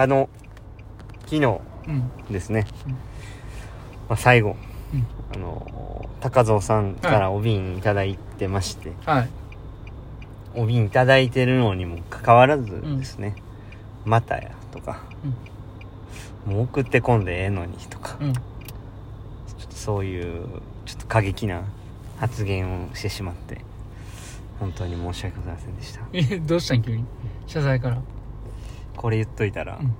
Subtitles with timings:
[0.00, 0.30] あの
[1.26, 2.32] 昨日うん。
[2.32, 2.92] ですね、うん。
[2.92, 2.98] ま
[4.10, 4.56] あ、最後、
[4.94, 5.06] うん。
[5.34, 9.28] あの高蔵さんからお瓶いただいてまして、はい。
[10.54, 13.34] お瓶いただいてるのにもかかわらずですね、
[14.06, 15.02] またやとか、
[16.46, 18.32] もう送ってこんでええのにとか、うん。
[18.32, 18.40] ちょ
[19.64, 20.46] っとそういう
[20.86, 21.62] ちょっと過激な
[22.18, 23.60] 発言をしてしまって
[24.58, 26.00] 本当に申し訳ございませんでした。
[26.14, 27.04] えどうしたん急に？
[27.46, 27.98] 謝罪から
[29.00, 29.96] これ言っといたら、うん。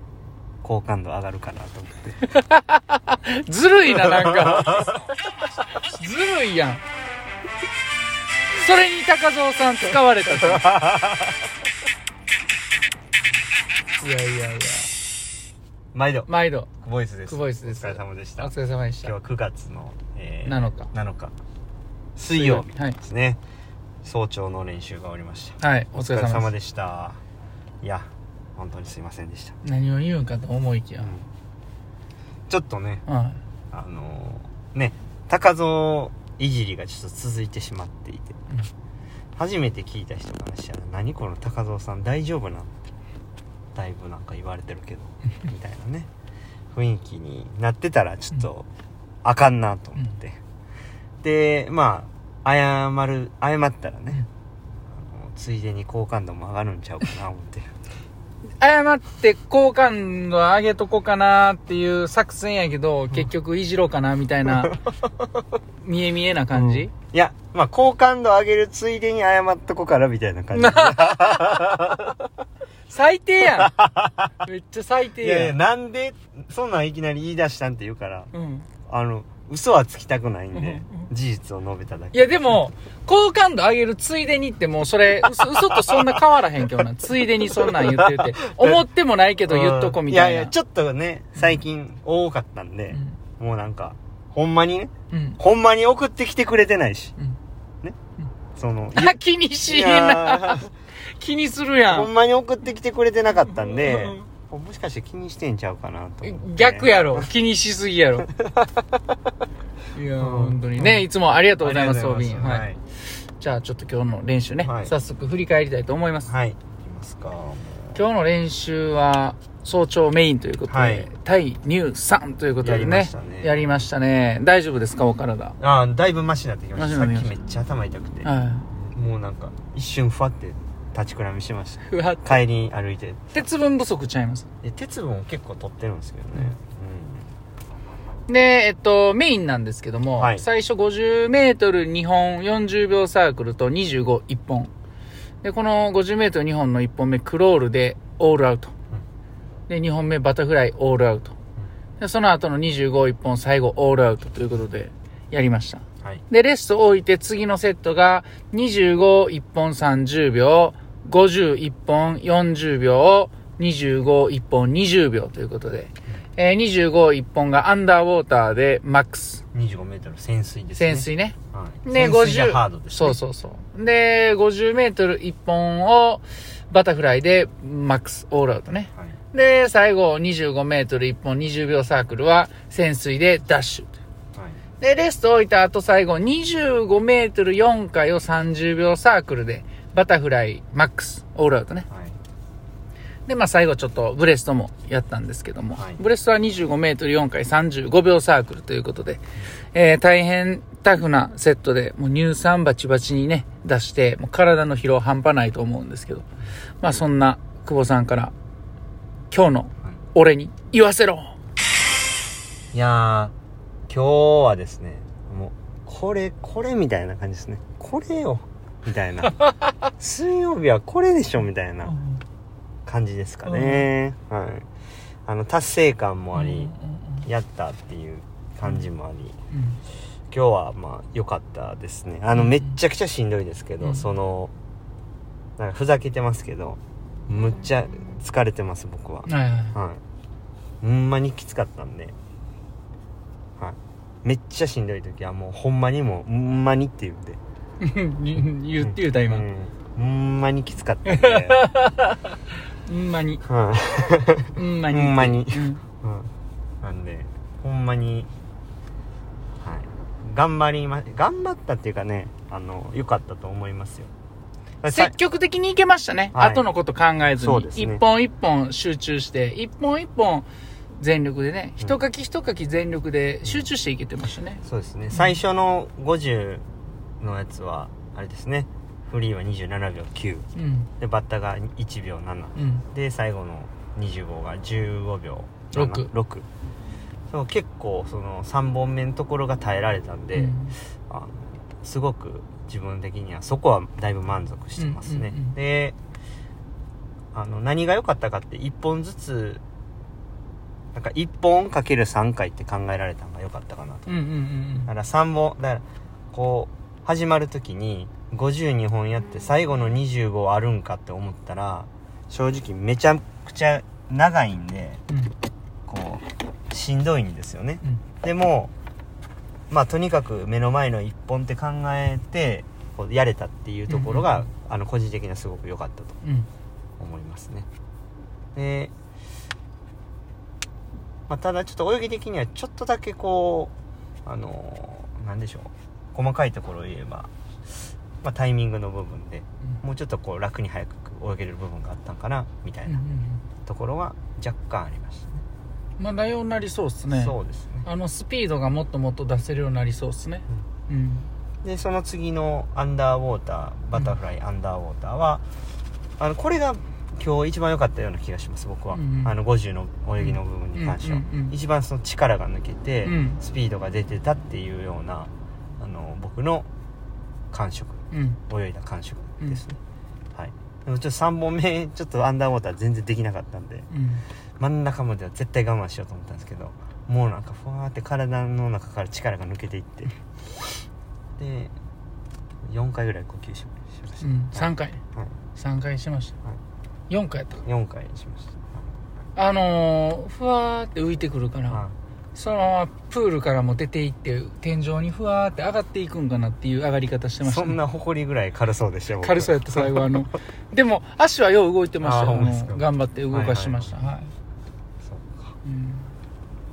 [0.62, 3.48] 好感度上がるかなと思って。
[3.50, 4.62] ずるいななんか。
[6.02, 6.76] ずるいやん。
[8.66, 10.46] それに高蔵さん使われたと。
[10.46, 10.50] い
[14.10, 14.58] やいやいや。
[15.94, 16.26] 毎度。
[16.28, 16.68] 毎度。
[16.84, 17.30] クボイスです。
[17.30, 17.86] クボイスです。
[17.86, 18.44] お疲れ様でした。
[18.44, 19.08] お疲れ様でした。
[19.08, 20.82] 今日は9月の、えー7日。
[20.92, 21.30] 7日。
[22.16, 22.78] 水曜日。
[22.78, 23.38] はいですね、
[24.02, 25.68] 早朝の練習が終わりました。
[25.68, 25.88] はい。
[25.94, 27.12] お疲れ様でした。
[27.82, 28.02] いや
[28.60, 31.00] 本当にすいませんでした、す何を言うんかと思いきや。
[31.00, 31.06] うん。
[32.50, 33.32] ちょっとねは
[33.72, 34.92] あのーね
[35.28, 38.58] 高蔵いじりがちょっと続いてしまっていて、うん。
[39.38, 42.64] 初めて聞いた人からしたら「何この高蔵さん大丈夫なん?」
[43.74, 45.00] だいぶなんか言われてるけど。
[45.44, 46.04] みたいなね。
[46.76, 48.64] 雰囲気になってたらちょっと
[49.24, 50.32] あかんなと思って、
[51.22, 52.04] でま
[52.44, 54.26] あ謝る謝ったらね、
[55.22, 57.58] あのついでに好感度も上がるんちゃうかな思って。
[57.58, 57.62] い
[58.60, 64.70] 謝って好感度上げとこうかなっていう作戦やけど、結局いじろうかなみたいな
[65.84, 70.66] 見え見えな感じ、いやまあ好感度上げるついでに謝っとこからみたいな感じ。
[72.90, 73.72] 最低やん。
[74.50, 75.38] めっちゃ最低やん。
[75.38, 76.12] いやいやなんで
[76.50, 78.24] そんなんいきなり言い出したんって言うから。
[78.32, 78.62] うん。
[78.90, 80.80] あの嘘はつきたくないんで
[81.12, 82.70] 事実を述べただけいやでも、
[83.06, 86.94] 好感度上げるついでにってもうそれ、嘘嘘とそんな変わらへんけどな。
[86.94, 88.34] ついでにそんなん言ってて。
[88.56, 90.30] 思ってもないけど言っとこみたいな。
[90.30, 92.94] やいやちょっとね最近多かったんで
[93.40, 93.46] う、ん。
[93.48, 93.94] もうなんか
[94.30, 95.34] ほんまにねうん。
[95.38, 97.36] ほんまに送ってきてくれてないしうん。
[98.56, 99.88] その あ、気にしいいな。
[99.88, 100.58] や
[101.18, 102.04] 気にするやん。
[102.04, 104.06] ほんまに送ってきてくれてなかったんで
[104.58, 106.24] もしかして気にしてんちゃうかなと
[106.56, 107.22] 逆やろ。
[107.22, 108.26] 気にしすぎやろ。
[109.98, 110.22] いや、うん。
[110.22, 112.36] 本当にね、いつもありがとうございます、ありオビン。
[112.36, 112.76] はがとうございい。
[113.40, 114.86] じゃあちょっと今日の練習ね、はい。
[114.86, 116.30] 早速振り返りたいと思います。
[116.30, 116.50] はい。
[116.50, 116.56] いき
[116.94, 117.54] ますかも
[117.98, 121.08] 今日の練習は早朝メインということで、はい。
[121.24, 123.42] 対乳酸ということでねやりましたね。
[123.44, 124.40] やりましたね。
[124.42, 125.46] 大丈夫ですかお体。
[125.46, 126.98] うああだいぶマシになってきました。
[126.98, 128.24] さっきめっちゃ頭痛くて。
[128.24, 128.52] は
[129.00, 130.52] もうなんか一瞬ふわって
[130.92, 131.88] 立ちくらみしてましたい。
[131.92, 134.46] うわ帰り歩いて鉄分不足ちゃいます？
[134.62, 136.50] で鉄分を結構取ってるんですけどね、
[138.28, 144.68] で、えっと、メインなんですけども、はい最初50メートル2本40秒サークルと25、1本。
[145.42, 148.68] で、この50メートル2本の1本目、クロールでオールアウト。
[149.68, 151.32] で、2本目、バタフライオールアウト。
[151.98, 154.90] で、その後の25、1本、最後オールアウトということで、
[155.30, 155.78] やりました。
[155.78, 158.24] うんはいで、レスト置いて次のセットが
[158.54, 160.72] 25、1本30秒、
[161.08, 165.88] 51本40秒、25、1本20秒ということで、
[166.36, 169.46] えー、25、1本がアンダーウォーターでマックス。
[169.56, 171.34] 25メートル潜水ですね潜水ね。
[171.52, 173.84] はい、で、潜水じゃ50ハードです、ね、そうそうそう。
[173.84, 176.20] で、50メートル1本を
[176.72, 178.90] バタフライでマックス、オールアウトね。
[178.96, 184.40] はいで、最後25メートル1本20秒サークルは潜水でダッシュ。
[184.40, 184.50] はい
[184.80, 189.62] で、レスト置いた後最後25メートル4回を30秒サークルで
[189.94, 191.86] バタフライマックス、オールアウトね。
[191.90, 192.10] はい。
[193.26, 195.96] で、まあ最後ちょっとブレストもやったんですけども、はい。
[195.98, 199.20] ブレストは25メートル4回35秒サークルということで、
[199.74, 206.22] えー、大変タフなセットで、もう乳酸バチバチにね、出して、もう体の疲労半端ないと思うんですけど、
[206.80, 208.32] まあそんな久保さんから、
[209.34, 209.70] 今日の
[210.14, 211.20] 俺に言わせろ。
[212.72, 214.94] いやー今日はですね
[215.36, 215.50] もう
[215.84, 217.58] これこれみたいな感じですね。
[217.78, 218.38] これよ
[218.86, 219.32] みたいな。
[219.98, 221.92] 水曜日はこれでしょみたいな
[222.86, 224.62] 感じですかね、はい。
[225.26, 226.68] あの達成感もあり、
[227.26, 228.18] やったっていう
[228.60, 229.30] 感じもあり、
[230.34, 232.20] 今日はまあ良かったですね。
[232.22, 232.48] あの、うん。
[232.48, 233.94] めっちゃくちゃしんどいですけど、うん。
[233.94, 234.48] その
[235.58, 236.78] なんかふざけてますけど
[237.28, 237.86] むっちゃ
[238.22, 239.22] 疲れてます僕は。
[239.22, 239.50] はいはい。
[239.50, 240.86] はい。
[240.86, 242.08] ほんまにきつかったんで。
[243.60, 243.74] はい。
[244.24, 247.34] めっちゃしんどい時はもうほんまにもうほんまにって言うんで
[248.62, 249.54] 言って言うた今、うん。
[249.96, 251.48] ほんまにきつかった んで、
[252.90, 253.38] うんまに。
[253.48, 253.72] は
[254.56, 255.02] いうんまに。
[255.02, 255.46] ほんまに。
[255.56, 255.62] うん。
[255.62, 255.76] うん。
[256.82, 257.24] なんで
[257.62, 258.24] ほんまに
[259.64, 259.78] はい。
[260.34, 264.06] 頑張りま頑張ったっていうかねあの良かったと思いますよ。
[264.90, 266.30] 積極的にいけましたね。
[266.32, 266.50] はい。
[266.50, 267.64] 後のこと考えずに。
[267.64, 267.68] ね。
[267.74, 270.42] 一本一本集中して、一本一本
[271.02, 271.82] 全力でね、うん。
[271.82, 274.58] 一書き一書き全力で集中していけてましたね。
[274.62, 275.08] そうですね。
[275.10, 276.58] 最初の50
[277.22, 278.66] のやつはあれですね。
[279.10, 280.86] フリーは27秒9うん。
[281.00, 282.94] でバッタが1秒7うん。
[282.94, 283.60] で最後の
[283.98, 285.44] 25が15秒
[285.74, 286.02] 六。
[286.02, 286.40] 6
[287.32, 290.68] そう結構その3本目のところが耐えられたんで、うん。
[291.10, 291.28] あの
[291.82, 295.94] すごく自分的にはそこはだいぶ満足してますね、で
[297.34, 299.60] あの何が良かったかって1本ずつ
[300.94, 304.10] なんか1本かける3回って考えられたのが良かったかなと。
[304.10, 304.16] だ
[304.86, 305.80] から3本だから
[306.32, 306.79] こう
[307.10, 311.84] 始まる時に52本やって最後の25あるんかって思ったら
[312.28, 315.16] 正直めちゃくちゃ長いんでうん。
[315.16, 315.24] うん。
[315.88, 316.20] こ
[316.70, 317.98] うしんどいんですよねうん。
[318.22, 318.70] でも
[319.72, 322.64] まあとにかく目の前の1本って考えて
[322.96, 326.44] こうやれたっていうところが、うんうんあの個人的にはすごく良かったとうん。
[327.00, 327.64] 思いますね
[328.54, 328.88] で、
[331.28, 333.68] まあ、ただちょっと泳ぎ的にはちょっとだけこ
[334.24, 335.62] うあのなんでしょう
[336.14, 337.28] 細かいところを言えば、
[338.24, 339.42] まあ、タイミングの部分で
[339.82, 340.94] もうちょっとこう楽に早く
[341.32, 343.20] 泳げる部分があったんかなみたいなうんうんうん。
[343.66, 344.14] ところは
[344.44, 345.32] 若干ありましたね、
[346.00, 347.22] まだようになりそうっすね。
[347.24, 347.82] そうですね。
[347.86, 350.40] あのスピードがもっともっと出せるようになりそうっすね。
[350.90, 351.18] うん。
[351.64, 355.40] でその次のアンダーウォーターバタフライ、アンダーウォーターは
[356.18, 356.74] あのこれが
[357.24, 359.28] 今日一番良かったような気がします僕は、うんうん。
[359.28, 359.86] あの50の
[360.16, 361.54] 泳ぎの部分に関しては、うんうんうん。
[361.54, 363.36] 一番その力が抜けて、うん。
[363.40, 365.26] スピードが出てたっていうような
[366.20, 366.64] 僕の
[367.52, 367.90] 感触。
[368.12, 368.36] うん。
[368.60, 369.74] 泳いだ感触ですね、
[370.36, 370.52] はい。
[370.84, 374.10] でもちょっと3本目 ちょっとアンダーウォーター全然できなかったんでうん。
[374.58, 376.70] 真ん中までは絶対我慢しようと思ったんですけど
[377.08, 380.06] もうなんかふわーって体の中から力が抜けていって。
[381.38, 381.70] で
[382.72, 384.48] 4回ぐらい呼吸しました、うん。
[384.52, 384.90] 3はい回。
[384.90, 384.98] はい。
[385.56, 386.48] 3回しました。
[386.48, 387.14] はい。
[387.14, 389.48] 4回やったか4回しました。
[389.48, 391.88] あのー、ふわーって浮いてくるから、は
[392.34, 399.28] そのままプールからも出ていって天井にふわーって上がっていくんかなっていう上がり方していました、そんな誇りぐらい軽そうでしたよ僕。
[399.28, 400.26] 軽そうやった最後あの
[400.72, 402.70] でも足はよう動いてましたよあーほんまですか。
[402.70, 403.96] あの頑張って動かしました。
[403.96, 404.22] はい
[405.00, 405.54] そうか。
[405.66, 405.94] うん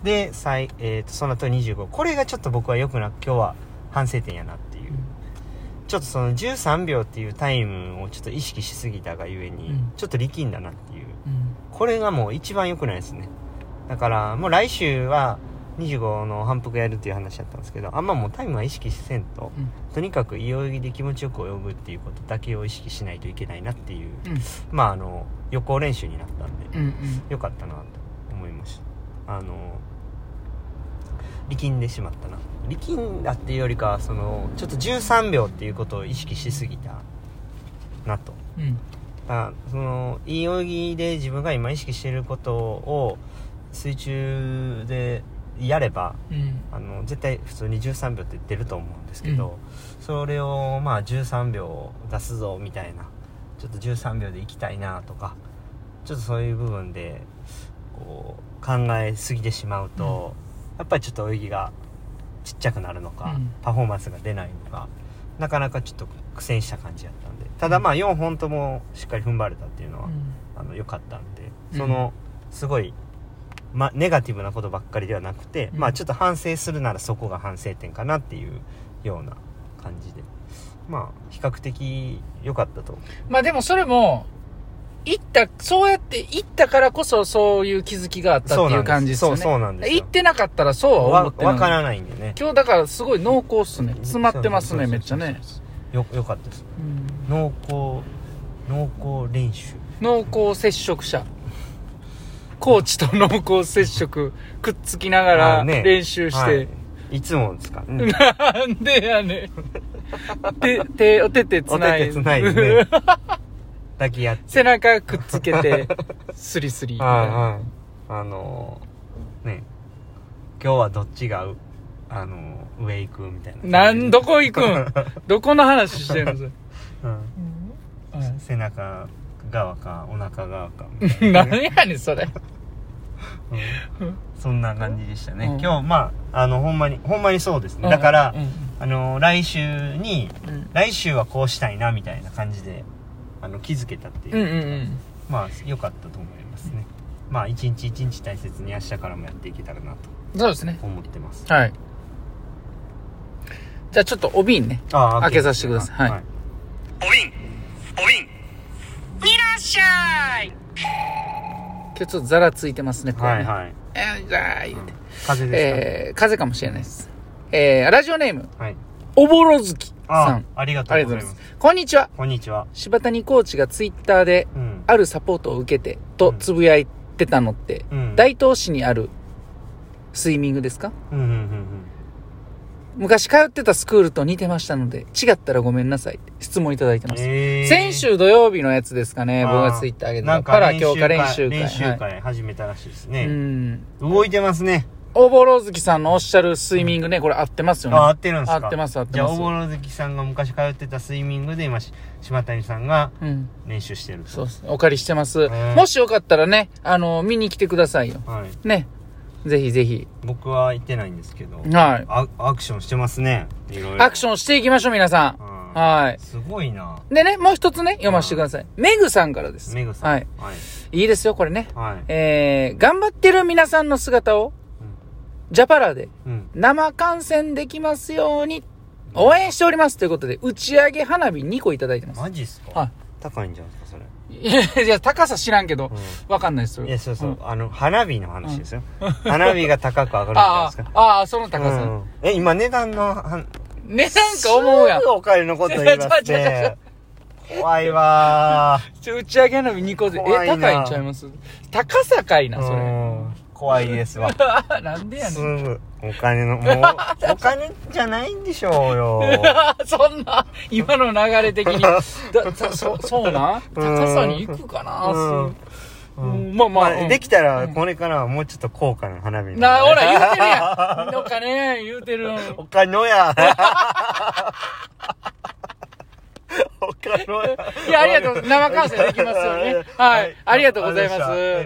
[0.03, 3.55] で最、えー、とその後25これがちょっと僕はよくな今日は
[3.91, 4.93] 反省点やなっていう、
[5.87, 9.91] ちょっとその13秒っていうタイムをちょっと意識しすぎたがゆえに、うん。
[9.97, 11.05] ちょっと力んだなっていう。
[11.25, 11.55] うん。
[11.71, 13.27] これがもう一番良くないですね。
[13.87, 15.39] だからもう来週は
[15.77, 19.71] 25の反復やるっていう話だったんですけどあんまもうタイムは意識せんとうん。
[19.93, 24.39] とにかくいい泳ぎで気持ちよく泳ぐっていうことだけを意識しないといけないなっていううん。
[24.71, 26.93] まああの予行練習になったんで、うんうん。
[27.29, 27.81] よかったなと
[28.31, 28.81] 思いまし
[29.25, 29.37] た。
[29.37, 29.53] あの
[31.49, 32.37] 力んでしまったな。
[32.67, 37.01] 力んだっていうよりかはそのちょっと13秒っていうことを意識しすぎた
[38.05, 38.33] なと。
[38.57, 38.77] うん。
[39.29, 43.17] あそのいい泳ぎで自分が今意識していることを
[43.73, 45.21] 水中で
[45.59, 46.61] やればうん。
[46.71, 49.57] あの絶対普通に13秒って出ると思うんですけど、
[49.99, 53.05] それをまあ13秒出すぞみたいな
[53.57, 55.35] ちょっと13秒で行きたいなとか
[56.05, 57.21] ちょっとそういう部分で
[57.95, 60.35] こう考えすぎてしまうと、
[60.77, 61.71] やっぱりちょっと泳ぎが
[62.43, 63.51] ちっちゃくなるのか、うん。
[63.61, 64.87] パフォーマンスが出ないのか
[65.39, 67.45] なかなかちょっと苦戦した感じやったんで。
[67.57, 70.09] ただまあ4本ともしっかり踏ん張れたっていうのは、
[70.55, 71.77] あの良かったんでうん。
[71.77, 72.13] その
[72.51, 72.93] すごい、
[73.73, 75.79] ま、ネガティブなことばっかりではなくて、うん。
[75.79, 78.59] まあちょっと反省するならそこが反省点かなっていう
[79.03, 79.37] ような
[79.83, 80.23] 感じで。
[80.89, 82.97] まあ比較的良かったと。
[83.29, 84.25] まあでもそれも
[85.05, 89.37] 行ったそうやって行ったからこそそういう気づきがあったっていう感じですよね。
[89.37, 89.95] そうそうなんですよ。
[90.01, 92.35] 行ってなかったらそうはわ思ってわからないんでね。
[92.37, 93.93] 今日だからすごい濃厚っすね。
[93.95, 95.39] 詰まってますねめっちゃね。
[95.91, 96.65] よよかったです。
[97.29, 97.35] うん。
[97.35, 97.73] 濃厚
[98.69, 98.89] 濃
[99.25, 99.75] 厚練習。
[100.01, 101.23] 濃厚接触者
[102.67, 103.27] コーチと濃
[103.61, 105.83] 厚接触くっつきながあらね。
[105.83, 106.67] 練習して、はい。
[107.11, 107.97] いつもですか、うん。
[107.97, 108.05] な
[108.67, 110.53] んでやねん。
[110.59, 111.99] 手手お手手つおない。
[112.01, 112.87] 手手つないでね。
[113.97, 114.43] 抱き合って。
[114.47, 115.87] 背中くっつけて
[116.35, 116.97] スリスリ。
[116.97, 117.63] はいはい。
[118.09, 119.63] あのーね。
[120.61, 121.55] 今日はどっちがう？
[122.09, 124.93] あのー上行くみたいななんどこ行くん？
[125.25, 126.35] どこの話してるの？
[126.35, 126.49] それ。
[127.05, 128.19] うん。
[128.19, 128.33] はい。
[128.39, 129.07] 背中
[129.51, 130.85] 側かお腹側か
[131.21, 132.25] 何やねんそれ。
[132.25, 132.56] うん
[134.39, 135.59] そんな感じでしたね、うん。
[135.59, 137.89] 今日まああのほんまにほんまにそうですね。
[137.89, 138.49] だから、うん。
[138.79, 140.69] あの来週にうん。
[140.73, 142.83] 来週はこうしたいなみたいな感じで
[143.41, 144.97] あの気づけたっていう、うんうんうん。
[145.29, 146.85] まあ良かったと思いますね。
[147.29, 149.97] まあ一日一日大切に明日からもやっていけたらなと。
[150.35, 150.79] そうですね。
[150.81, 151.45] 思ってます。
[151.51, 151.73] はい。
[153.91, 154.81] じゃあちょっとお瓶ね。
[154.93, 156.09] あ開けさせてください。
[156.11, 156.23] はい。
[156.99, 157.33] おびん
[158.03, 158.27] お瓶
[159.33, 160.51] いらっしゃい
[161.97, 163.33] 今日ちょっとザラついてますね、これね。
[163.37, 164.93] はいはいえー、じゃあ、言うて。
[165.25, 167.09] 風邪ですえー、風邪かもしれないです。
[167.51, 168.75] えー、ラジオネーム、かはい
[169.15, 170.45] おぼろ月さあん。
[170.55, 171.55] ありがとあうございまりがとうございますす。
[171.57, 172.09] こんにちは。
[172.15, 176.85] こんにちは柴谷コーチがツイッターで、うんあるサポートを受けて、とつぶやい
[177.17, 179.09] てたのって、うん大東市にある
[180.13, 180.91] スイミングですか？
[181.11, 181.37] うんうんうん
[182.97, 186.19] 昔通ってたスクールと似てましたので、違ったらごめんなさい。
[186.39, 187.23] 質問いただいてます。
[187.23, 190.37] えー先週土曜日のやつですかね、僕がツイッター上げてた。
[190.41, 191.59] かから今日か練習会。
[191.59, 193.81] 練習はい会始めたらしいですうね、ん。
[193.99, 197.97] 動いてますねおぼろ月さんのおっしゃるスイミングね、これ合ってますよね。
[197.97, 198.65] あ合ってるんですか？
[198.65, 203.49] 合ってます合ってますじゃあおぼろ月さんが昔通ってたスイミングで今し島谷さんがうん。
[203.67, 204.63] 練習してるとそうです。
[204.67, 205.47] お借りしてます。
[205.47, 208.21] んもしよかったらね、あの、見に来てくださいよ。
[208.25, 208.87] はいね。
[209.45, 210.07] ぜひぜひ。
[210.23, 212.05] 僕は行ってないんですけどはい。
[212.07, 215.41] アアクションしてますねいろいろアクションしていきましょう、皆さん。
[215.41, 216.19] うんはい。
[216.19, 218.65] すごいなでね、もう一つね、読ませてください。
[218.77, 219.75] メグさんからです。
[219.75, 220.27] メグさんはい。
[220.37, 220.55] はい
[220.91, 221.67] いいですよ、これね。
[221.75, 224.53] はいえー、頑張ってる皆さんの姿を、
[225.51, 228.63] ジャパラでうん生観戦できますように、
[229.13, 232.21] 応援しておりますということで、打ち上げ花火2個いただいてます。
[232.21, 232.79] マジっすか？
[232.79, 233.86] はい高いんじゃないですか？
[234.29, 235.89] い やいや、高さ知らんけど、
[236.27, 236.85] わかんないですよ。
[236.85, 237.37] いやそうそう、ん。
[237.43, 238.83] あの花火の話ですよ、
[239.23, 240.83] 花火が高く上がるんじゃないあですか。
[240.95, 241.71] あ、ああ、その高さ。
[241.71, 243.43] うんえ今値段のは
[243.85, 245.03] ね、なんか思うやん。
[245.07, 246.75] お金のこと言いますね
[247.61, 251.25] 怖いわちょ打ち上げ花火2個で、え、高いんちゃいます？
[251.71, 252.79] 高さかいな、ーそれ。
[252.79, 253.33] うん。
[253.53, 254.29] 怖いですわ。
[254.83, 255.79] なんでやすねん。
[256.01, 256.95] ぐお金の もう
[257.31, 259.21] お金じゃないんでしょうよ。
[259.85, 261.81] そんな、今の流れ的に。
[261.81, 262.01] だだ
[262.71, 265.07] そそうな高さに行くかな、
[266.17, 266.55] うん。
[266.55, 267.07] まあまあ、うん。
[267.07, 271.15] できたらこれからはもうちょっと高価な花火にな、ほら、言うてるやん。
[271.15, 272.31] お金言うてる。
[272.57, 273.33] お金のや。
[276.79, 277.57] お金のや。
[277.87, 278.43] いや、ありがとう。
[278.43, 279.85] 生観戦できますよね。
[279.97, 280.35] はい。
[280.45, 281.65] ありがとうございます。